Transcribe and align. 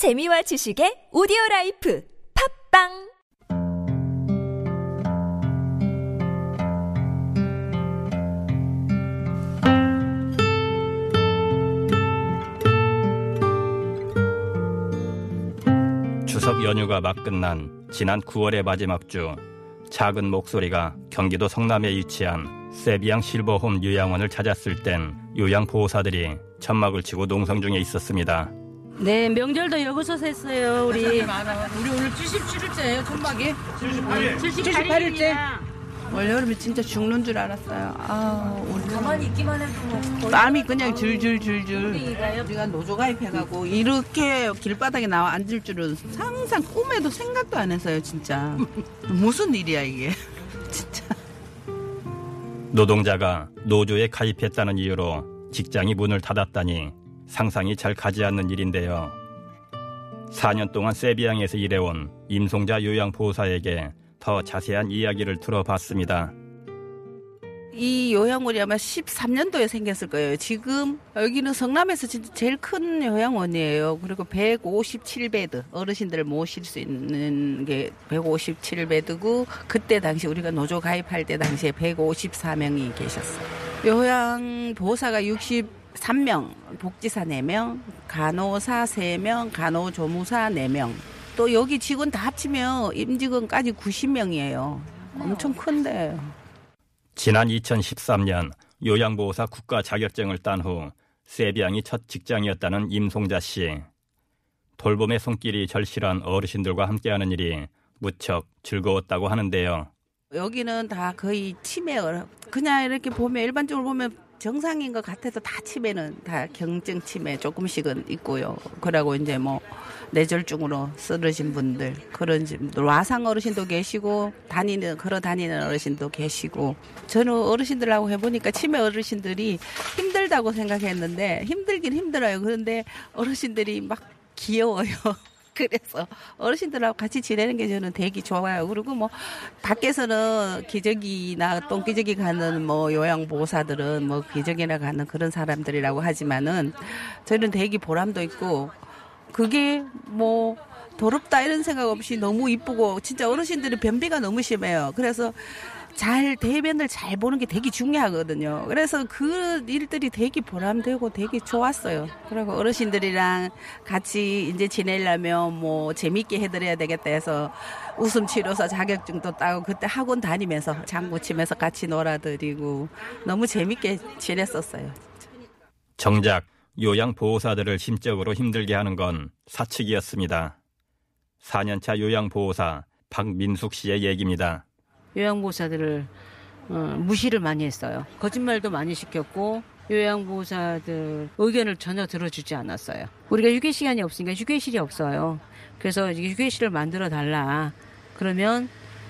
재미와 0.00 0.40
지식의 0.40 1.12
오디오 1.12 1.36
라이프 1.50 2.02
팟빵 2.72 2.88
추석 16.26 16.64
연휴가 16.64 17.02
막 17.02 17.22
끝난 17.22 17.86
지난 17.92 18.22
9월의 18.22 18.62
마지막 18.62 19.06
주 19.06 19.36
작은 19.90 20.30
목소리가 20.30 20.96
경기도 21.10 21.46
성남에 21.46 21.90
위치한 21.90 22.70
세비양 22.72 23.20
실버홈 23.20 23.84
요양원을 23.84 24.30
찾았을 24.30 24.82
땐 24.82 25.14
요양보호사들이 25.36 26.38
천막을 26.58 27.02
치고 27.02 27.26
농성 27.26 27.60
중에 27.60 27.78
있었습니다. 27.80 28.50
네, 29.00 29.28
명절도 29.30 29.82
여기서 29.82 30.16
샜어요, 30.16 30.88
우리. 30.88 31.22
많아. 31.24 31.66
우리 31.80 31.88
오늘 31.90 32.10
77일째예요, 32.10 33.06
천막이. 33.06 33.54
78일 34.38 35.16
째. 35.16 35.34
올 36.12 36.28
여름에 36.28 36.54
진짜 36.58 36.82
죽는 36.82 37.22
줄 37.24 37.38
알았어요. 37.38 37.94
아, 37.98 38.62
우리 38.68 38.82
가만히 38.92 39.26
있기만 39.26 39.60
해도 39.60 39.72
뭐 40.20 40.28
땀이 40.30 40.64
그냥 40.64 40.94
줄줄줄줄. 40.94 41.84
우리가요? 41.84 42.42
우리가 42.42 42.66
노조 42.66 42.96
가입해가고 42.96 43.64
이렇게 43.66 44.50
길바닥에 44.60 45.06
나와 45.06 45.30
앉을 45.34 45.60
줄은 45.62 45.94
상상 46.10 46.62
꿈에도 46.64 47.08
생각도 47.08 47.56
안 47.56 47.70
했어요, 47.72 48.00
진짜. 48.02 48.56
무슨 49.06 49.54
일이야 49.54 49.82
이게, 49.82 50.10
진짜. 50.70 51.04
노동자가 52.72 53.48
노조에 53.64 54.08
가입했다는 54.08 54.78
이유로 54.78 55.50
직장이 55.52 55.94
문을 55.94 56.20
닫았다니 56.20 56.90
상상이 57.30 57.76
잘 57.76 57.94
가지 57.94 58.24
않는 58.24 58.50
일인데요. 58.50 59.10
4년 60.32 60.72
동안 60.72 60.92
세비양에서 60.92 61.56
일해온 61.56 62.10
임송자 62.28 62.82
요양보호사에게 62.82 63.92
더 64.18 64.42
자세한 64.42 64.90
이야기를 64.90 65.40
들어봤습니다. 65.40 66.32
이 67.72 68.12
요양원이 68.12 68.60
아마 68.60 68.74
13년도에 68.74 69.68
생겼을 69.68 70.08
거예요. 70.08 70.36
지금 70.36 70.98
여기는 71.14 71.52
성남에서 71.52 72.08
진짜 72.08 72.34
제일 72.34 72.56
큰 72.56 73.02
요양원이에요. 73.02 74.00
그리고 74.02 74.24
157베드 74.24 75.64
어르신들을 75.70 76.24
모실 76.24 76.64
수 76.64 76.80
있는 76.80 77.64
게 77.64 77.90
157베드고 78.10 79.46
그때 79.68 80.00
당시 80.00 80.26
우리가 80.26 80.50
노조 80.50 80.80
가입할 80.80 81.24
때 81.24 81.38
당시에 81.38 81.70
154명이 81.70 82.94
계셨어요. 82.96 83.46
요양 83.86 84.74
보호사가 84.76 85.24
63명, 86.00 86.50
복지사 86.78 87.24
4명, 87.24 87.78
간호사 88.08 88.84
3명, 88.84 89.52
간호조무사 89.52 90.50
4명. 90.50 90.92
또 91.36 91.52
여기 91.52 91.78
직원 91.78 92.10
다 92.10 92.26
합치면 92.26 92.96
임직원까지 92.96 93.72
90명이에요. 93.72 94.80
엄청 95.18 95.52
큰데. 95.52 96.18
지난 97.14 97.48
2013년 97.48 98.50
요양보호사 98.84 99.46
국가 99.46 99.82
자격증을 99.82 100.38
딴 100.38 100.60
후 100.60 100.90
세비양이 101.24 101.82
첫 101.82 102.08
직장이었다는 102.08 102.90
임송자 102.90 103.38
씨. 103.40 103.80
돌봄의 104.78 105.20
손길이 105.20 105.66
절실한 105.66 106.22
어르신들과 106.22 106.88
함께하는 106.88 107.30
일이 107.30 107.66
무척 107.98 108.46
즐거웠다고 108.62 109.28
하는데요. 109.28 109.88
여기는 110.32 110.88
다 110.88 111.12
거의 111.14 111.54
치매 111.62 111.98
어려 111.98 112.26
그냥 112.50 112.84
이렇게 112.84 113.10
보면 113.10 113.42
일반적으로 113.42 113.84
보면 113.84 114.16
정상인 114.40 114.90
것 114.94 115.04
같아도 115.04 115.38
다 115.38 115.60
치매는 115.60 116.16
다 116.24 116.46
경증 116.54 117.02
치매 117.02 117.36
조금씩은 117.36 118.06
있고요. 118.08 118.56
그러고 118.80 119.14
이제 119.14 119.36
뭐 119.36 119.60
뇌졸중으로 120.12 120.88
쓰러진 120.96 121.52
분들 121.52 121.94
그런 122.10 122.46
분들 122.46 122.82
와상 122.82 123.26
어르신도 123.26 123.66
계시고 123.66 124.32
다니는 124.48 124.96
걸어 124.96 125.20
다니는 125.20 125.62
어르신도 125.62 126.08
계시고 126.08 126.74
저는 127.06 127.32
어르신들하고 127.34 128.10
해보니까 128.12 128.50
치매 128.50 128.78
어르신들이 128.78 129.58
힘들다고 129.98 130.52
생각했는데 130.52 131.44
힘들긴 131.44 131.92
힘들어요. 131.92 132.40
그런데 132.40 132.84
어르신들이 133.12 133.82
막 133.82 134.00
귀여워요. 134.36 134.88
그래서 135.54 136.06
어르신들하고 136.38 136.94
같이 136.96 137.20
지내는 137.20 137.56
게 137.56 137.68
저는 137.68 137.92
되게 137.92 138.20
좋아요. 138.20 138.66
그리고 138.68 138.94
뭐 138.94 139.08
밖에서는 139.62 140.64
기저귀나 140.68 141.68
똥기저귀 141.68 142.14
가는 142.14 142.64
뭐 142.64 142.92
요양보호사들은 142.92 144.06
뭐 144.06 144.22
기저귀나 144.32 144.78
가는 144.78 145.06
그런 145.06 145.30
사람들이라고 145.30 146.00
하지만은 146.00 146.72
저는 147.24 147.50
되게 147.50 147.78
보람도 147.78 148.22
있고 148.22 148.70
그게 149.32 149.82
뭐 150.06 150.56
더럽다 150.96 151.40
이런 151.42 151.62
생각 151.62 151.88
없이 151.88 152.16
너무 152.16 152.50
이쁘고 152.50 153.00
진짜 153.00 153.28
어르신들은 153.28 153.78
변비가 153.78 154.20
너무 154.20 154.42
심해요. 154.42 154.92
그래서 154.94 155.32
잘 155.94 156.36
대변을 156.36 156.88
잘 156.88 157.16
보는 157.16 157.38
게 157.38 157.46
되게 157.46 157.70
중요하거든요. 157.70 158.64
그래서 158.68 159.04
그 159.08 159.62
일들이 159.66 160.10
되게 160.10 160.40
보람되고 160.40 161.10
되게 161.10 161.38
좋았어요. 161.40 162.08
그리고 162.28 162.52
어르신들이랑 162.52 163.50
같이 163.84 164.48
이제 164.48 164.68
지내려면 164.68 165.58
뭐 165.58 165.92
재밌게 165.92 166.40
해드려야 166.40 166.76
되겠다 166.76 167.10
해서 167.10 167.52
웃음 167.98 168.26
치료서 168.26 168.68
자격증도 168.68 169.36
따고 169.36 169.62
그때 169.62 169.86
학원 169.86 170.20
다니면서 170.20 170.84
장구 170.84 171.20
치면서 171.20 171.54
같이 171.54 171.86
놀아드리고 171.86 172.88
너무 173.26 173.46
재밌게 173.46 173.98
지냈었어요. 174.18 174.92
정작 175.96 176.44
요양보호사들을 176.80 177.78
심적으로 177.78 178.32
힘들게 178.32 178.74
하는 178.74 178.96
건 178.96 179.30
사측이었습니다. 179.48 180.58
4년차 181.42 181.98
요양보호사 181.98 182.84
박민숙 183.10 183.74
씨의 183.74 184.04
얘기입니다. 184.04 184.64
요양보호사들을 185.16 186.06
어, 186.68 186.74
무시를 186.98 187.40
많이 187.40 187.64
했어요. 187.64 188.06
거짓말도 188.20 188.70
많이 188.70 188.94
시켰고 188.94 189.62
요양보호사들 189.90 191.30
의견을 191.36 191.76
전혀 191.76 192.06
들어주지 192.06 192.54
않았어요. 192.54 193.06
우리가 193.30 193.50
휴게 193.50 193.72
시간이 193.72 194.02
없으니까 194.02 194.34
휴게실이 194.34 194.78
없어요. 194.78 195.40
그래서 195.78 196.12
휴게실을 196.12 196.70
만들어 196.70 197.08
달라. 197.08 197.72
그러면 198.16 198.68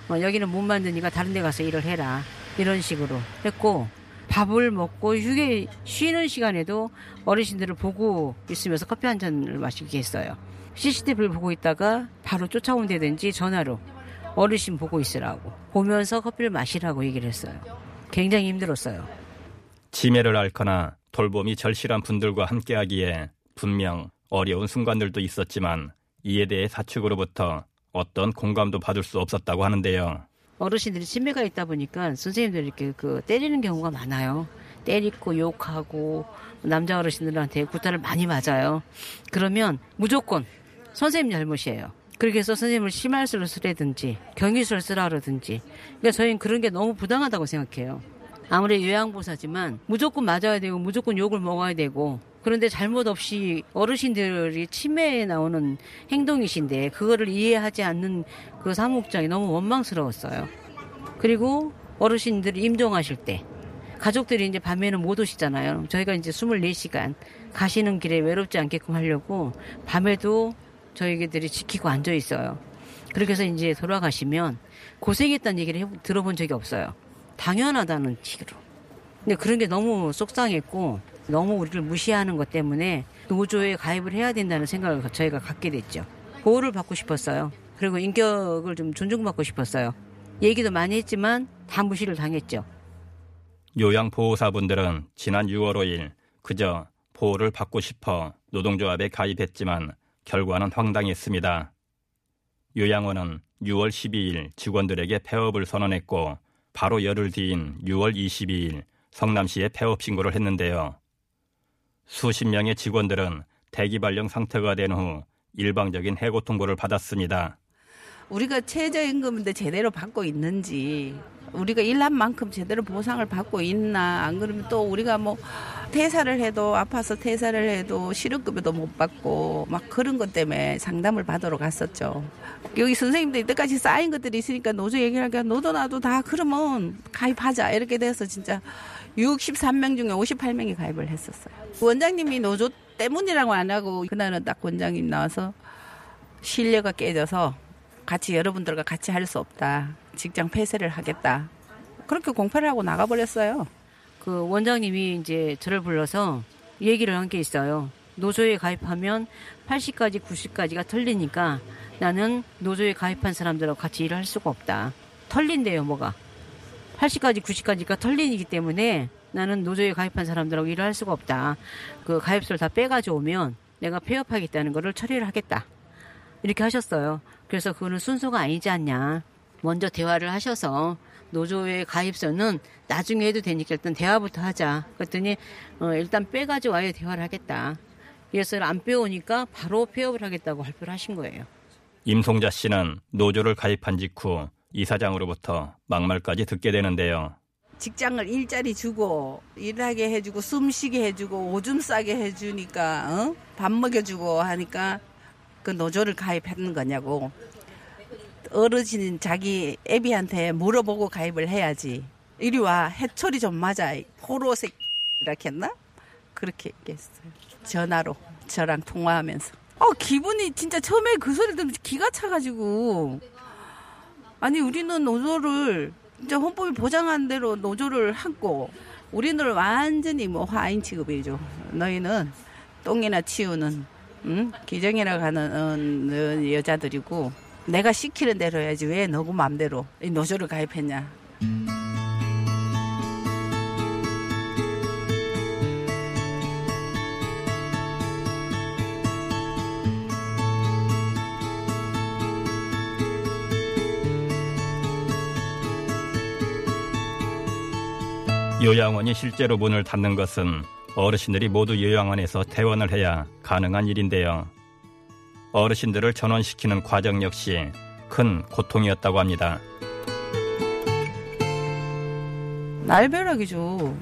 어, 0.09 0.21
여기는 0.21 0.49
못 0.49 0.63
만드니까 0.63 1.11
다른 1.11 1.33
데 1.33 1.43
가서 1.43 1.63
일을 1.63 1.83
해라. 1.83 2.23
이런 2.59 2.81
식으로 2.81 3.17
했고 3.45 3.87
밥을 4.29 4.71
먹고 4.71 5.17
휴게 5.17 5.67
쉬는 5.85 6.29
시간에도 6.29 6.91
어르신들을 7.25 7.75
보고 7.75 8.35
있으면서 8.49 8.87
커피 8.87 9.07
한 9.07 9.19
잔을 9.19 9.59
마시게 9.59 9.99
했어요. 9.99 10.37
CCTV를 10.75 11.31
보고 11.31 11.53
있다가 11.53 12.09
바로 12.23 12.47
쫓아온다든지 12.47 13.33
전화로 13.33 13.79
어르신 14.37 14.79
보고 14.79 15.01
있으라고 15.01 15.53
보면서 15.73 16.21
커피를 16.21 16.51
마시라고 16.51 17.05
얘기를 17.05 17.29
했어요. 17.29 17.59
굉장히 18.11 18.49
힘들었어요. 18.49 19.07
치매를 19.91 20.37
앓거나 20.37 20.97
돌봄이 21.13 21.57
절실한 21.57 22.03
분들과 22.03 22.47
함께하기에 22.47 23.31
분명 23.55 24.11
어려운 24.29 24.67
순간들도 24.67 25.21
있었지만 25.21 25.91
이에 26.23 26.47
대해 26.47 26.69
사측으로부터 26.69 27.65
어떤 27.93 28.33
공감도 28.33 28.79
받을 28.79 29.03
수 29.03 29.19
없었다고 29.19 29.65
하는데요. 29.65 30.25
어르신들이 30.59 31.05
치매가 31.05 31.43
있다 31.43 31.65
보니까 31.65 32.15
선생님들이 32.15 32.67
이렇게 32.67 32.93
그 32.97 33.23
때리는 33.27 33.61
경우가 33.61 33.91
많아요. 33.91 34.47
때리고 34.85 35.37
욕하고 35.39 36.27
남자 36.63 36.99
어르신들한테 36.99 37.65
구타를 37.65 37.99
많이 37.99 38.27
맞아요. 38.27 38.83
그러면 39.33 39.79
무조건 39.97 40.45
선생님 40.93 41.33
잘못이에요. 41.33 41.93
그렇게 42.21 42.41
해서 42.41 42.55
선생님을 42.55 42.91
심할수를 42.91 43.47
쓰라든지 43.47 44.19
경위수를 44.37 44.83
쓰라 44.83 45.09
그러든지 45.09 45.63
그러니까 45.87 46.11
저희는 46.11 46.39
그런 46.39 46.61
게 46.61 46.69
너무 46.69 46.93
부당하다고 46.93 47.47
생각해요. 47.47 48.03
아무리 48.51 48.87
요양보사지만 48.87 49.81
무조건 49.87 50.27
맞아야 50.27 50.59
되고 50.59 50.79
무조건 50.79 51.17
욕을 51.17 51.41
먹어야 51.41 51.73
되고 51.73 52.21
그런데 52.43 52.69
잘못 52.69 53.07
없이 53.07 53.63
어르신들이 53.73 54.67
치매에 54.67 55.25
나오는 55.25 55.79
행동이신데 56.13 56.91
그거를 56.91 57.29
이해하지 57.29 57.85
않는 57.85 58.25
그 58.63 58.75
사무국장이 58.75 59.27
너무 59.27 59.51
원망스러웠어요. 59.53 60.47
그리고 61.17 61.73
어르신들이 61.99 62.61
임종하실 62.61 63.17
때 63.17 63.43
가족들이 63.99 64.47
이제 64.47 64.59
밤에는 64.59 65.01
못 65.01 65.19
오시잖아요. 65.21 65.87
저희가 65.89 66.13
이제 66.13 66.31
24시간 66.31 67.15
가시는 67.55 67.99
길에 67.99 68.19
외롭지 68.19 68.59
않게끔 68.59 68.95
하려고 68.95 69.53
밤에도 69.87 70.53
저희들이 70.95 71.49
지키고 71.49 71.89
앉아 71.89 72.13
있어요. 72.13 72.59
그렇게 73.15 73.33
해서 73.33 73.45
이제 73.45 73.75
돌아가시면 73.75 74.59
고생했다는 75.01 75.59
얘기를 75.59 75.81
해, 75.81 75.87
들어본 76.03 76.37
적이 76.37 76.55
없어요. 76.55 76.95
당연하다는 77.37 78.19
식으로. 78.23 78.57
근데 79.25 79.35
그런 79.37 79.59
게 79.59 79.67
너무 79.67 80.13
속상했고 80.13 81.01
너무 81.27 81.55
우리를 81.55 81.81
무시하는 81.83 82.37
것 82.37 82.51
때문에 82.51 83.05
노조에 83.29 83.77
가입을 83.77 84.13
해야 84.13 84.33
된다는 84.33 84.67
생각을 84.67 85.03
저희가 85.11 85.39
갖게 85.39 85.71
됐죠. 85.71 86.05
보호를 86.43 86.73
받고 86.73 86.95
싶었어요. 86.95 87.53
그리고 87.77 87.99
인격을 87.99 88.77
좀 88.77 88.93
존중받고 88.93 89.43
싶었어요. 89.43 89.95
얘기도 90.43 90.71
많이 90.71 90.97
했지만 90.97 91.49
다 91.69 91.83
무시를 91.83 92.15
당했죠. 92.15 92.65
요양보호사분들은 93.79 95.07
지난 95.15 95.47
6월 95.47 95.75
5일 95.77 96.11
그저 96.43 96.87
보호를 97.13 97.51
받고 97.51 97.81
싶어 97.81 98.33
노동조합에 98.51 99.09
가입했지만 99.09 99.93
결과는 100.31 100.71
황당했습니다. 100.73 101.73
요양원은 102.77 103.41
6월 103.63 103.89
12일 103.89 104.51
직원들에게 104.55 105.19
폐업을 105.25 105.67
선언했고 105.67 106.39
바로 106.73 107.03
열흘 107.03 107.33
뒤인 107.33 107.81
6월 107.85 108.15
22일 108.15 108.85
성남시에 109.11 109.71
폐업 109.71 110.01
신고를 110.01 110.37
했는데요. 110.37 110.95
수십 112.07 112.47
명의 112.47 112.77
직원들은 112.77 113.43
대기 113.73 113.99
발령 113.99 114.29
상태가 114.29 114.77
된 114.77 114.93
후 114.93 115.25
일방적인 115.55 116.19
해고 116.19 116.43
통보를 116.43 116.77
받았습니다. 116.77 117.59
우리가 118.29 118.61
최저임금인데 118.61 119.53
제대로 119.53 119.91
받고 119.91 120.23
있는지 120.23 121.19
우리가 121.53 121.83
일한 121.83 122.13
만큼 122.13 122.51
제대로 122.51 122.83
보상을 122.83 123.25
받고 123.27 123.61
있나 123.61 124.25
안 124.25 124.39
그러면 124.39 124.67
또 124.69 124.83
우리가 124.83 125.19
뭐 125.19 125.37
퇴사를 125.91 126.41
해도 126.41 126.77
아파서 126.77 127.17
퇴사를 127.17 127.69
해도 127.69 128.13
실업급여도 128.13 128.73
못 128.73 128.97
받고 128.97 129.67
막 129.69 129.89
그런 129.89 130.19
것 130.19 130.33
때문에 130.33 130.79
상담을 130.79 131.25
받으러 131.25 131.57
갔었죠. 131.57 132.23
여기 132.79 132.95
선생님들 132.95 133.41
이때까지 133.41 133.79
쌓인 133.79 134.11
것들이 134.11 134.39
있으니까 134.39 134.73
노조 134.73 134.99
얘기하니까 134.99 135.43
너도 135.43 135.73
나도 135.73 135.99
다 135.99 136.23
그러면 136.23 136.97
가입하자 137.13 137.73
이렇게 137.73 137.99
돼서 137.99 138.25
진짜 138.27 138.61
63명 139.19 139.97
중에 139.97 140.09
58명이 140.09 140.77
가입을 140.77 141.09
했었어요. 141.09 141.53
원장님이 141.81 142.41
노조 142.41 142.69
때문이라고 142.99 143.53
안 143.53 143.71
하고 143.71 144.05
그날은 144.09 144.45
딱 144.45 144.59
원장님 144.61 145.09
나와서 145.09 145.53
신뢰가 146.43 146.93
깨져서 146.93 147.55
같이 148.07 148.37
여러분들과 148.37 148.83
같이 148.83 149.11
할 149.11 149.27
수 149.27 149.39
없다. 149.39 149.97
직장 150.17 150.49
폐쇄를 150.49 150.89
하겠다. 150.89 151.49
그렇게 152.07 152.31
공표를 152.33 152.69
하고 152.69 152.83
나가버렸어요. 152.83 153.67
그 154.21 154.49
원장님이 154.49 155.17
이제 155.17 155.57
저를 155.61 155.81
불러서 155.81 156.43
얘기를 156.81 157.15
한 157.17 157.29
게 157.29 157.39
있어요. 157.39 157.91
노조에 158.17 158.57
가입하면 158.59 159.27
80까지, 159.69 160.21
90까지가 160.21 160.87
털리니까 160.87 161.61
나는 162.01 162.43
노조에 162.59 162.93
가입한 162.93 163.33
사람들하고 163.33 163.79
같이 163.79 164.05
일을 164.05 164.17
할 164.17 164.25
수가 164.25 164.51
없다. 164.51 164.93
털린대요, 165.29 165.85
뭐가. 165.85 166.13
80까지, 166.99 167.41
90까지가 167.41 167.99
털리기 167.99 168.45
때문에 168.45 169.09
나는 169.33 169.63
노조에 169.63 169.93
가입한 169.93 170.27
사람들하고 170.27 170.69
일을 170.69 170.85
할 170.85 170.93
수가 170.93 171.13
없다. 171.13 171.57
그 172.05 172.19
가입서를 172.19 172.59
다 172.59 172.69
빼가지고 172.69 173.17
오면 173.17 173.57
내가 173.79 174.01
폐업하겠다는 174.01 174.73
거를 174.73 174.93
처리를 174.93 175.27
하겠다. 175.27 175.65
이렇게 176.43 176.63
하셨어요. 176.63 177.21
그래서 177.49 177.73
그거는 177.73 177.99
순서가 177.99 178.39
아니지 178.39 178.69
않냐. 178.69 179.23
먼저 179.63 179.89
대화를 179.89 180.31
하셔서 180.33 180.97
노조의 181.31 181.85
가입서는 181.85 182.59
나중에 182.89 183.27
해도 183.27 183.41
되니까 183.41 183.75
일단 183.75 183.95
대화부터 183.95 184.41
하자. 184.41 184.87
그랬더니 184.97 185.37
어, 185.79 185.95
일단 185.95 186.29
빼가지고 186.29 186.75
와야 186.75 186.91
대화를 186.93 187.23
하겠다. 187.23 187.77
그래서 188.31 188.59
안 188.61 188.83
빼오니까 188.83 189.47
바로 189.53 189.87
폐업을 189.87 190.23
하겠다고 190.23 190.63
발표를 190.63 190.93
하신 190.93 191.15
거예요. 191.15 191.45
임송자 192.05 192.51
씨는 192.51 193.01
노조를 193.11 193.55
가입한 193.55 193.99
직후 193.99 194.49
이사장으로부터 194.73 195.75
막말까지 195.87 196.47
듣게 196.47 196.71
되는데요. 196.73 197.35
직장을 197.79 198.29
일자리 198.29 198.75
주고 198.75 199.43
일하게 199.57 200.11
해주고 200.11 200.41
숨쉬게 200.41 201.03
해주고 201.07 201.53
오줌 201.53 201.81
싸게 201.81 202.15
해주니까 202.15 203.09
어? 203.09 203.37
밥 203.57 203.73
먹여주고 203.73 204.43
하니까 204.43 205.01
그 205.63 205.71
노조를 205.71 206.15
가입하는 206.15 206.75
거냐고 206.75 207.31
어르신 208.53 209.21
자기 209.21 209.77
애비한테 209.89 210.53
물어보고 210.53 211.09
가입을 211.09 211.49
해야지. 211.49 212.05
이리 212.39 212.59
와 212.59 212.87
해초리 212.87 213.39
좀 213.39 213.55
맞아. 213.55 213.95
호로색 214.27 214.77
이렇게 215.21 215.51
했나? 215.51 215.71
그렇게 216.35 216.73
얘기했어요. 216.81 217.31
전화로 217.65 218.17
저랑 218.49 218.81
통화하면서. 218.83 219.53
어 219.79 219.93
기분이 219.93 220.51
진짜 220.53 220.81
처음에 220.81 221.15
그 221.17 221.33
소리 221.35 221.55
들으면 221.55 221.75
기가 221.83 222.11
차가지고. 222.11 223.21
아니 224.41 224.61
우리는 224.61 225.05
노조를 225.05 225.93
진짜 226.19 226.39
헌법이 226.39 226.73
보장한 226.73 227.29
대로 227.29 227.57
노조를 227.57 228.13
하고 228.13 228.71
우리는 229.13 229.53
완전히 229.53 230.27
뭐 230.27 230.45
화인 230.45 230.83
취급이죠. 230.83 231.39
너희는 231.73 232.33
똥이나 232.85 233.21
치우는 233.21 233.85
응? 234.25 234.53
기정이라 234.67 235.19
가는 235.19 235.53
어, 235.53 236.53
여자들이고 236.53 237.33
내가 237.71 237.93
시키는 237.93 238.39
대로 238.39 238.59
해야지 238.59 238.87
왜 238.87 239.07
너구 239.07 239.33
맘대로 239.33 239.87
이 240.03 240.11
노조를 240.11 240.49
가입했냐. 240.49 241.21
요양원이 258.63 259.15
실제로 259.15 259.57
문을 259.57 259.85
닫는 259.85 260.17
것은 260.17 260.63
어르신들이 260.95 261.49
모두 261.49 261.83
요양원에서 261.83 262.45
퇴원을 262.45 262.93
해야 262.93 263.25
가능한 263.43 263.87
일인데요. 263.87 264.47
어르신들을 265.53 266.15
전원시키는 266.15 266.83
과정 266.83 267.23
역시 267.23 267.71
큰 268.09 268.43
고통이었다고 268.47 269.19
합니다. 269.19 269.61
날벼락이죠. 272.85 273.97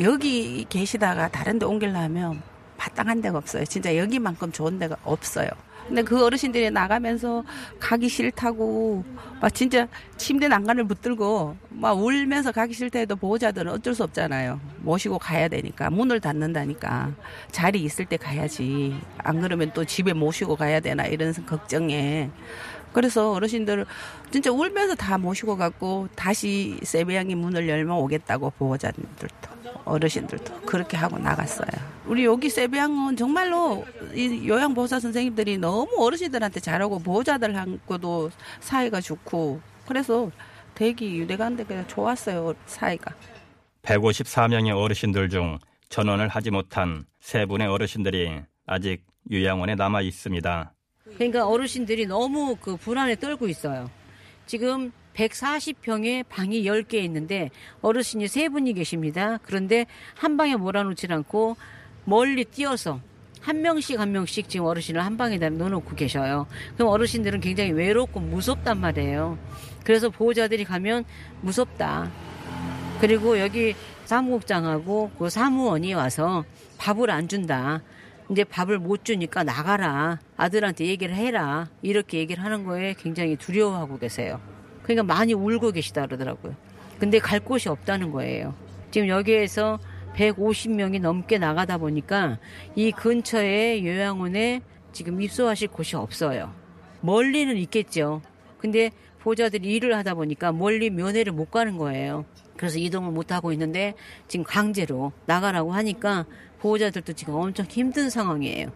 여기 0.00 0.66
계시다가 0.68 1.28
다른 1.28 1.58
데 1.58 1.66
옮기려면 1.66 2.42
마땅한 2.76 3.22
데가 3.22 3.38
없어요. 3.38 3.64
진짜 3.64 3.96
여기만큼 3.96 4.50
좋은 4.52 4.78
데가 4.78 4.96
없어요. 5.04 5.48
근데 5.86 6.02
그 6.02 6.24
어르신들이 6.24 6.70
나가면서 6.70 7.44
가기 7.78 8.08
싫다고 8.08 9.04
막 9.40 9.54
진짜 9.54 9.86
침대 10.16 10.48
난간을 10.48 10.84
붙들고 10.84 11.56
막 11.70 11.92
울면서 11.92 12.52
가기 12.52 12.72
싫다 12.72 13.00
해도 13.00 13.16
보호자들은 13.16 13.70
어쩔 13.72 13.94
수 13.94 14.02
없잖아요. 14.04 14.60
모시고 14.78 15.18
가야 15.18 15.48
되니까 15.48 15.90
문을 15.90 16.20
닫는다니까 16.20 17.12
자리 17.50 17.82
있을 17.82 18.06
때 18.06 18.16
가야지. 18.16 18.96
안 19.18 19.40
그러면 19.40 19.70
또 19.74 19.84
집에 19.84 20.12
모시고 20.12 20.56
가야 20.56 20.80
되나 20.80 21.04
이런 21.04 21.32
걱정에 21.46 22.30
그래서 22.94 23.32
어르신들 23.32 23.84
진짜 24.30 24.50
울면서 24.50 24.94
다 24.94 25.18
모시고 25.18 25.56
갔고 25.56 26.08
다시 26.14 26.78
세배양이 26.82 27.34
문을 27.34 27.68
열면 27.68 27.96
오겠다고 27.96 28.50
보호자들도 28.56 29.28
어르신들도 29.84 30.60
그렇게 30.62 30.96
하고 30.96 31.18
나갔어요. 31.18 31.68
우리 32.06 32.24
여기 32.24 32.48
세배양은 32.48 33.16
정말로 33.16 33.84
이 34.14 34.48
요양보호사 34.48 35.00
선생님들이 35.00 35.58
너무 35.58 35.90
어르신들한테 35.98 36.60
잘하고 36.60 37.00
보호자들하고도 37.00 38.30
사이가 38.60 39.00
좋고 39.00 39.60
그래서 39.86 40.30
대기 40.74 41.18
유대관대 41.18 41.64
그냥 41.64 41.86
좋았어요 41.86 42.54
사이가. 42.66 43.14
154명의 43.82 44.76
어르신들 44.76 45.28
중 45.28 45.58
전원을 45.88 46.28
하지 46.28 46.50
못한 46.50 47.04
세 47.20 47.44
분의 47.44 47.66
어르신들이 47.66 48.42
아직 48.66 49.04
요양원에 49.30 49.74
남아 49.74 50.02
있습니다. 50.02 50.73
그러니까 51.14 51.46
어르신들이 51.46 52.06
너무 52.06 52.56
그 52.60 52.76
불안에 52.76 53.16
떨고 53.16 53.48
있어요. 53.48 53.90
지금 54.46 54.92
140평에 55.14 56.24
방이 56.28 56.64
10개 56.64 56.94
있는데 57.04 57.50
어르신이 57.80 58.28
세 58.28 58.48
분이 58.48 58.74
계십니다. 58.74 59.38
그런데 59.42 59.86
한 60.14 60.36
방에 60.36 60.56
몰아놓질 60.56 61.12
않고 61.12 61.56
멀리 62.04 62.44
뛰어서 62.44 63.00
한 63.40 63.60
명씩 63.60 64.00
한 64.00 64.12
명씩 64.12 64.48
지금 64.48 64.66
어르신을 64.66 65.04
한 65.04 65.16
방에다 65.16 65.50
넣어놓고 65.50 65.96
계셔요. 65.96 66.46
그럼 66.74 66.88
어르신들은 66.88 67.40
굉장히 67.40 67.72
외롭고 67.72 68.20
무섭단 68.20 68.80
말이에요. 68.80 69.38
그래서 69.84 70.08
보호자들이 70.08 70.64
가면 70.64 71.04
무섭다. 71.42 72.10
그리고 73.00 73.38
여기 73.38 73.74
사무국장하고 74.06 75.10
그 75.18 75.28
사무원이 75.28 75.92
와서 75.92 76.44
밥을 76.78 77.10
안 77.10 77.28
준다. 77.28 77.82
이제 78.30 78.44
밥을 78.44 78.78
못 78.78 79.04
주니까 79.04 79.42
나가라. 79.42 80.18
아들한테 80.36 80.86
얘기를 80.86 81.14
해라. 81.14 81.68
이렇게 81.82 82.18
얘기를 82.18 82.42
하는 82.42 82.64
거에 82.64 82.94
굉장히 82.98 83.36
두려워하고 83.36 83.98
계세요. 83.98 84.40
그러니까 84.82 85.02
많이 85.02 85.34
울고 85.34 85.72
계시다 85.72 86.06
그러더라고요. 86.06 86.54
근데 86.98 87.18
갈 87.18 87.40
곳이 87.40 87.68
없다는 87.68 88.12
거예요. 88.12 88.54
지금 88.90 89.08
여기에서 89.08 89.78
150명이 90.14 91.00
넘게 91.00 91.38
나가다 91.38 91.78
보니까 91.78 92.38
이 92.76 92.92
근처에 92.92 93.84
요양원에 93.84 94.60
지금 94.92 95.20
입소하실 95.20 95.68
곳이 95.68 95.96
없어요. 95.96 96.52
멀리는 97.00 97.56
있겠죠. 97.56 98.22
근데 98.58 98.90
보호자들이 99.20 99.74
일을 99.74 99.96
하다 99.96 100.14
보니까 100.14 100.52
멀리 100.52 100.90
면회를 100.90 101.32
못 101.32 101.50
가는 101.50 101.76
거예요. 101.76 102.24
그래서 102.56 102.78
이동을 102.78 103.10
못 103.10 103.32
하고 103.32 103.52
있는데 103.52 103.94
지금 104.28 104.44
강제로 104.44 105.12
나가라고 105.26 105.72
하니까 105.72 106.26
보호자들도 106.64 107.12
지금 107.12 107.34
엄청 107.34 107.66
힘든 107.66 108.08
상황이에요. 108.08 108.72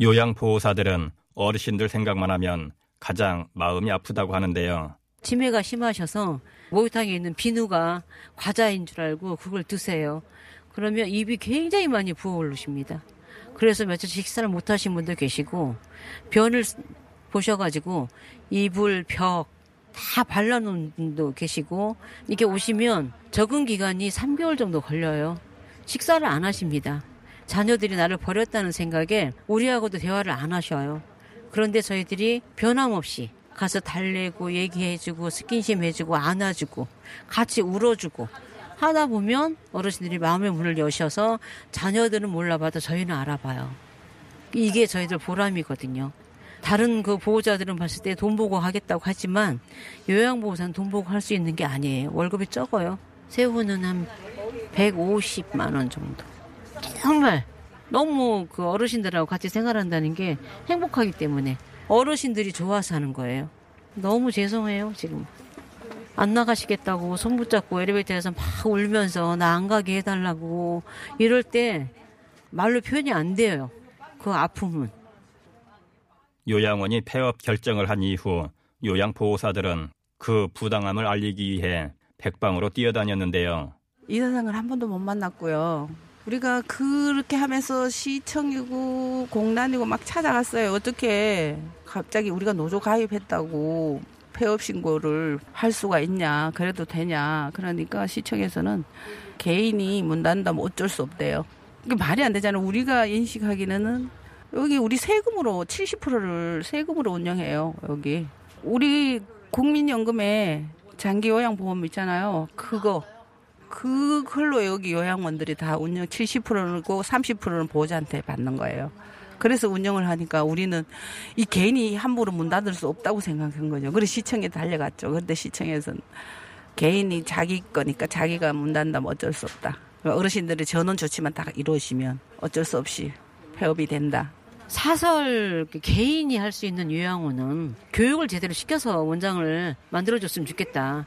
요양보호사들은 0.00 1.10
어르신들 1.34 1.90
생각만 1.90 2.30
하면 2.30 2.72
가장 2.98 3.46
마음이 3.52 3.90
아프다고 3.90 4.34
하는데요. 4.34 4.94
치매가 5.20 5.60
심하셔서 5.60 6.40
목욕탕에 6.70 7.14
있는 7.14 7.34
비누가 7.34 8.04
과자인 8.36 8.86
줄 8.86 9.02
알고 9.02 9.36
그걸 9.36 9.64
드세요. 9.64 10.22
그러면 10.72 11.08
입이 11.08 11.36
굉장히 11.36 11.88
많이 11.88 12.14
부어오르십니다. 12.14 13.02
그래서 13.52 13.84
며칠 13.84 14.08
식사를 14.08 14.48
못 14.48 14.70
하신 14.70 14.94
분도 14.94 15.14
계시고 15.14 15.76
변을 16.30 16.64
보셔가지고 17.30 18.08
이불, 18.48 19.04
벽 19.06 19.46
다 19.92 20.22
발라놓은 20.22 20.92
분도 20.94 21.34
계시고 21.34 21.96
이렇게 22.28 22.44
오시면 22.44 23.12
적응 23.32 23.64
기간이 23.64 24.08
3개월 24.08 24.56
정도 24.56 24.80
걸려요. 24.80 25.36
식사를 25.84 26.24
안 26.24 26.44
하십니다. 26.44 27.02
자녀들이 27.50 27.96
나를 27.96 28.16
버렸다는 28.16 28.70
생각에 28.70 29.32
우리하고도 29.48 29.98
대화를 29.98 30.30
안 30.30 30.52
하셔요. 30.52 31.02
그런데 31.50 31.80
저희들이 31.80 32.42
변함없이 32.54 33.30
가서 33.56 33.80
달래고 33.80 34.52
얘기해주고 34.52 35.30
스킨십 35.30 35.82
해주고 35.82 36.14
안아주고 36.14 36.86
같이 37.26 37.60
울어주고 37.60 38.28
하다 38.76 39.06
보면 39.06 39.56
어르신들이 39.72 40.18
마음의 40.18 40.52
문을 40.52 40.78
여셔서 40.78 41.40
자녀들은 41.72 42.30
몰라봐도 42.30 42.78
저희는 42.78 43.12
알아봐요. 43.16 43.68
이게 44.54 44.86
저희들 44.86 45.18
보람이거든요. 45.18 46.12
다른 46.60 47.02
그 47.02 47.18
보호자들은 47.18 47.74
봤을 47.74 48.04
때 48.04 48.14
돈 48.14 48.36
보고 48.36 48.60
하겠다고 48.60 49.02
하지만 49.04 49.58
요양보호사는 50.08 50.72
돈 50.72 50.88
보고 50.88 51.10
할 51.10 51.20
수 51.20 51.34
있는 51.34 51.56
게 51.56 51.64
아니에요. 51.64 52.10
월급이 52.12 52.46
적어요. 52.46 52.96
세후는 53.28 53.84
한 53.84 54.06
150만 54.76 55.74
원 55.74 55.90
정도. 55.90 56.29
정말 57.00 57.44
너무 57.88 58.46
그 58.50 58.64
어르신들하고 58.66 59.26
같이 59.26 59.48
생활한다는 59.48 60.14
게 60.14 60.36
행복하기 60.68 61.12
때문에 61.12 61.56
어르신들이 61.88 62.52
좋아서 62.52 62.94
하는 62.94 63.12
거예요. 63.12 63.48
너무 63.94 64.30
죄송해요, 64.30 64.92
지금. 64.96 65.26
안 66.16 66.34
나가시겠다고 66.34 67.16
손 67.16 67.36
붙잡고 67.36 67.80
엘리베이터에서 67.80 68.30
막 68.30 68.66
울면서 68.66 69.36
나 69.36 69.54
안 69.54 69.68
가게 69.68 69.96
해달라고 69.98 70.82
이럴 71.18 71.42
때 71.42 71.88
말로 72.50 72.80
표현이 72.80 73.12
안 73.12 73.34
돼요. 73.34 73.70
그 74.18 74.30
아픔은. 74.30 74.90
요양원이 76.48 77.02
폐업 77.02 77.38
결정을 77.38 77.88
한 77.88 78.02
이후 78.02 78.48
요양보호사들은 78.84 79.90
그 80.18 80.48
부당함을 80.54 81.06
알리기 81.06 81.50
위해 81.52 81.92
백방으로 82.18 82.68
뛰어다녔는데요. 82.70 83.72
이사장을 84.08 84.54
한 84.54 84.68
번도 84.68 84.88
못 84.88 84.98
만났고요. 84.98 85.88
우리가 86.26 86.62
그렇게 86.62 87.36
하면서 87.36 87.88
시청이고 87.88 89.28
공단이고 89.30 89.84
막 89.84 90.00
찾아갔어요. 90.04 90.72
어떻게 90.72 91.56
갑자기 91.84 92.30
우리가 92.30 92.52
노조 92.52 92.78
가입했다고 92.78 94.02
폐업 94.32 94.62
신고를 94.62 95.38
할 95.52 95.72
수가 95.72 96.00
있냐, 96.00 96.52
그래도 96.54 96.84
되냐. 96.84 97.50
그러니까 97.54 98.06
시청에서는 98.06 98.84
개인이 99.38 100.02
문 100.02 100.22
닫는다면 100.22 100.62
어쩔 100.64 100.88
수 100.88 101.02
없대요. 101.02 101.44
그게 101.82 101.96
말이 101.96 102.22
안 102.22 102.32
되잖아요. 102.32 102.62
우리가 102.62 103.06
인식하기는 103.06 104.10
여기 104.54 104.76
우리 104.76 104.96
세금으로 104.96 105.64
70%를 105.64 106.62
세금으로 106.64 107.12
운영해요. 107.12 107.74
여기 107.88 108.26
우리 108.62 109.20
국민연금에 109.50 110.66
장기요양보험 110.96 111.84
있잖아요. 111.86 112.48
그거 112.54 113.02
그걸로 113.70 114.64
여기 114.66 114.92
요양원들이 114.92 115.54
다 115.54 115.78
운영 115.78 116.04
70%고 116.04 117.02
30%는 117.02 117.68
보호자한테 117.68 118.20
받는 118.22 118.56
거예요. 118.56 118.90
그래서 119.38 119.68
운영을 119.68 120.06
하니까 120.08 120.42
우리는 120.44 120.84
이 121.36 121.46
개인이 121.46 121.96
함부로 121.96 122.32
문 122.32 122.50
닫을 122.50 122.74
수 122.74 122.88
없다고 122.88 123.20
생각한 123.20 123.70
거죠. 123.70 123.90
그래서 123.90 124.10
시청에 124.10 124.48
달려갔죠. 124.48 125.08
그런데 125.10 125.34
시청에서는 125.34 126.00
개인이 126.76 127.24
자기 127.24 127.62
거니까 127.72 128.06
자기가 128.06 128.52
문 128.52 128.72
닫는다면 128.74 129.10
어쩔 129.10 129.32
수 129.32 129.46
없다. 129.46 129.78
어르신들의 130.04 130.66
전원 130.66 130.96
조치만 130.96 131.32
다 131.32 131.46
이루어지면 131.54 132.18
어쩔 132.40 132.64
수 132.64 132.76
없이 132.76 133.12
폐업이 133.56 133.86
된다. 133.86 134.32
사설 134.66 135.66
그 135.70 135.78
개인이 135.80 136.36
할 136.36 136.52
수 136.52 136.66
있는 136.66 136.90
요양원은 136.92 137.76
교육을 137.92 138.28
제대로 138.28 138.52
시켜서 138.52 139.00
원장을 139.00 139.76
만들어줬으면 139.90 140.46
좋겠다. 140.46 141.06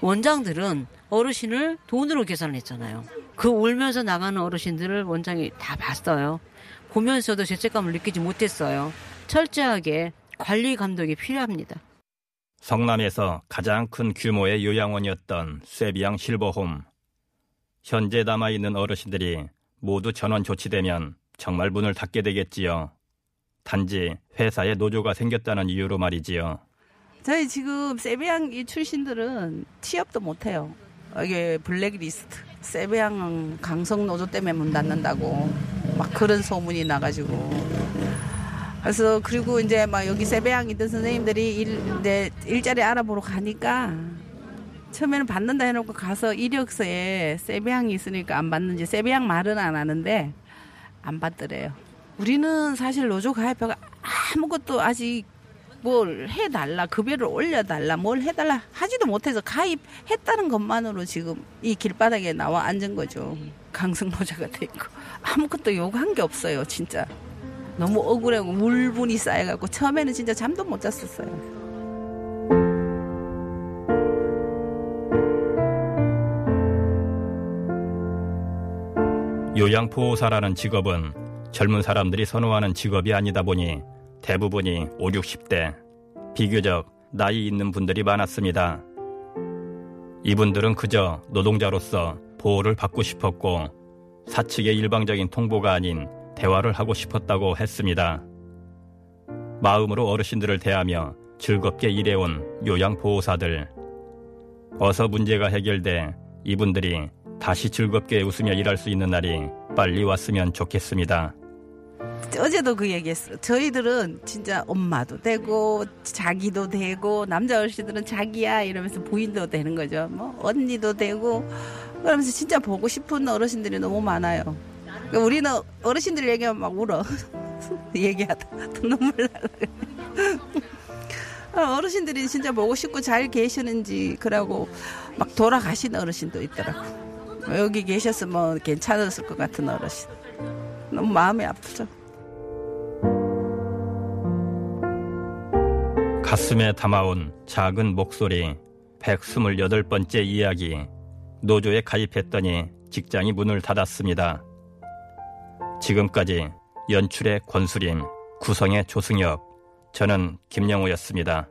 원장들은 0.00 0.86
어르신을 1.10 1.78
돈으로 1.86 2.24
계산했잖아요. 2.24 3.04
그 3.36 3.48
울면서 3.48 4.02
나가는 4.02 4.40
어르신들을 4.40 5.04
원장이 5.04 5.50
다 5.58 5.76
봤어요. 5.76 6.40
보면서도 6.90 7.44
죄책감을 7.44 7.92
느끼지 7.92 8.20
못했어요. 8.20 8.92
철저하게 9.26 10.12
관리 10.38 10.76
감독이 10.76 11.14
필요합니다. 11.14 11.80
성남에서 12.60 13.42
가장 13.48 13.86
큰 13.88 14.12
규모의 14.14 14.64
요양원이었던 14.64 15.62
쇠비양 15.64 16.16
실버홈. 16.16 16.82
현재 17.82 18.24
남아있는 18.24 18.76
어르신들이 18.76 19.44
모두 19.80 20.12
전원 20.12 20.42
조치되면 20.42 21.14
정말 21.36 21.70
문을 21.70 21.94
닫게 21.94 22.22
되겠지요. 22.22 22.90
단지 23.62 24.16
회사에 24.38 24.74
노조가 24.74 25.14
생겼다는 25.14 25.68
이유로 25.68 25.98
말이지요. 25.98 26.58
저희 27.26 27.48
지금 27.48 27.98
세배양 27.98 28.52
이 28.52 28.64
출신들은 28.64 29.64
취업도 29.80 30.20
못해요. 30.20 30.72
이게 31.24 31.58
블랙리스트. 31.58 32.36
세배양 32.60 33.58
강성 33.60 34.06
노조 34.06 34.26
때문에 34.26 34.52
문 34.52 34.72
닫는다고 34.72 35.52
막 35.98 36.14
그런 36.14 36.40
소문이 36.40 36.84
나가지고. 36.84 37.50
그래서 38.80 39.20
그리고 39.24 39.58
이제 39.58 39.86
막 39.86 40.06
여기 40.06 40.24
세배양 40.24 40.70
있던 40.70 40.86
선생님들이 40.86 41.56
일, 41.56 41.98
이제 41.98 42.30
일자리 42.46 42.80
알아보러 42.84 43.20
가니까 43.20 43.92
처음에는 44.92 45.26
받는다 45.26 45.64
해놓고 45.64 45.94
가서 45.94 46.32
이력서에 46.32 47.38
세배양이 47.40 47.92
있으니까 47.92 48.38
안 48.38 48.50
받는지 48.50 48.86
세배양 48.86 49.26
말은 49.26 49.58
안 49.58 49.74
하는데 49.74 50.32
안 51.02 51.18
받더래요. 51.18 51.72
우리는 52.18 52.76
사실 52.76 53.08
노조 53.08 53.32
가입하고 53.32 53.72
아무것도 54.36 54.80
아직 54.80 55.24
뭘 55.86 56.28
해달라 56.28 56.84
급여를 56.86 57.28
올려달라 57.28 57.96
뭘 57.96 58.20
해달라 58.20 58.60
하지도 58.72 59.06
못해서 59.06 59.40
가입했다는 59.40 60.48
것만으로 60.48 61.04
지금 61.04 61.44
이 61.62 61.76
길바닥에 61.76 62.32
나와 62.32 62.64
앉은 62.64 62.96
거죠. 62.96 63.38
강승노자가 63.72 64.48
돼 64.48 64.64
있고 64.64 64.88
아무것도 65.22 65.76
요구한 65.76 66.12
게 66.12 66.22
없어요 66.22 66.64
진짜. 66.64 67.06
너무 67.76 68.00
억울하고 68.00 68.50
물분이 68.50 69.16
쌓여갖고 69.16 69.68
처음에는 69.68 70.12
진짜 70.12 70.34
잠도 70.34 70.64
못 70.64 70.80
잤었어요. 70.80 71.28
요양보호사라는 79.56 80.56
직업은 80.56 81.12
젊은 81.52 81.80
사람들이 81.82 82.26
선호하는 82.26 82.74
직업이 82.74 83.14
아니다 83.14 83.44
보니 83.44 83.82
대부분이 84.26 84.88
5, 84.98 85.10
60대, 85.10 85.72
비교적 86.34 86.90
나이 87.12 87.46
있는 87.46 87.70
분들이 87.70 88.02
많았습니다. 88.02 88.82
이분들은 90.24 90.74
그저 90.74 91.22
노동자로서 91.28 92.18
보호를 92.36 92.74
받고 92.74 93.04
싶었고 93.04 94.24
사측의 94.26 94.76
일방적인 94.78 95.28
통보가 95.28 95.72
아닌 95.72 96.08
대화를 96.34 96.72
하고 96.72 96.92
싶었다고 96.92 97.56
했습니다. 97.56 98.24
마음으로 99.62 100.08
어르신들을 100.08 100.58
대하며 100.58 101.14
즐겁게 101.38 101.88
일해온 101.88 102.66
요양보호사들. 102.66 103.68
어서 104.80 105.06
문제가 105.06 105.46
해결돼 105.46 106.16
이분들이 106.42 107.08
다시 107.38 107.70
즐겁게 107.70 108.22
웃으며 108.22 108.54
일할 108.54 108.76
수 108.76 108.90
있는 108.90 109.08
날이 109.08 109.42
빨리 109.76 110.02
왔으면 110.02 110.52
좋겠습니다. 110.52 111.32
어제도 112.38 112.74
그 112.76 112.90
얘기했어요. 112.90 113.36
저희들은 113.38 114.20
진짜 114.24 114.64
엄마도 114.66 115.20
되고 115.20 115.84
자기도 116.02 116.68
되고 116.68 117.24
남자 117.26 117.60
어르신들은 117.60 118.04
자기야 118.04 118.62
이러면서 118.62 119.02
부인도 119.02 119.46
되는 119.46 119.74
거죠. 119.74 120.08
뭐 120.10 120.38
언니도 120.42 120.94
되고 120.94 121.48
그러면서 122.02 122.30
진짜 122.30 122.58
보고 122.58 122.88
싶은 122.88 123.26
어르신들이 123.28 123.78
너무 123.78 124.00
많아요. 124.00 124.56
그러니까 124.84 125.18
우리는 125.20 125.50
어르신들 125.82 126.28
얘기하면 126.28 126.60
막 126.60 126.78
울어. 126.78 127.02
얘기하다 127.94 128.48
눈물 128.82 129.28
날라. 129.32 129.48
어, 131.54 131.74
어르신들이 131.78 132.28
진짜 132.28 132.52
보고 132.52 132.74
싶고 132.74 133.00
잘 133.00 133.28
계시는지 133.28 134.16
그러고 134.20 134.68
막 135.16 135.34
돌아가신 135.34 135.94
어르신도 135.94 136.42
있더라고. 136.42 137.06
여기 137.56 137.84
계셨으면 137.84 138.60
괜찮았을 138.60 139.26
것 139.26 139.38
같은 139.38 139.68
어르신. 139.68 140.08
너무 140.90 141.12
마음이 141.12 141.44
아프죠. 141.44 141.86
가슴에 146.36 146.72
담아온 146.72 147.32
작은 147.46 147.94
목소리 147.94 148.54
128번째 149.00 150.22
이야기 150.22 150.76
노조에 151.42 151.80
가입했더니 151.80 152.66
직장이 152.90 153.32
문을 153.32 153.62
닫았습니다. 153.62 154.44
지금까지 155.80 156.50
연출의 156.90 157.40
권수림, 157.48 158.02
구성의 158.40 158.84
조승엽, 158.84 159.40
저는 159.94 160.36
김영호였습니다. 160.50 161.48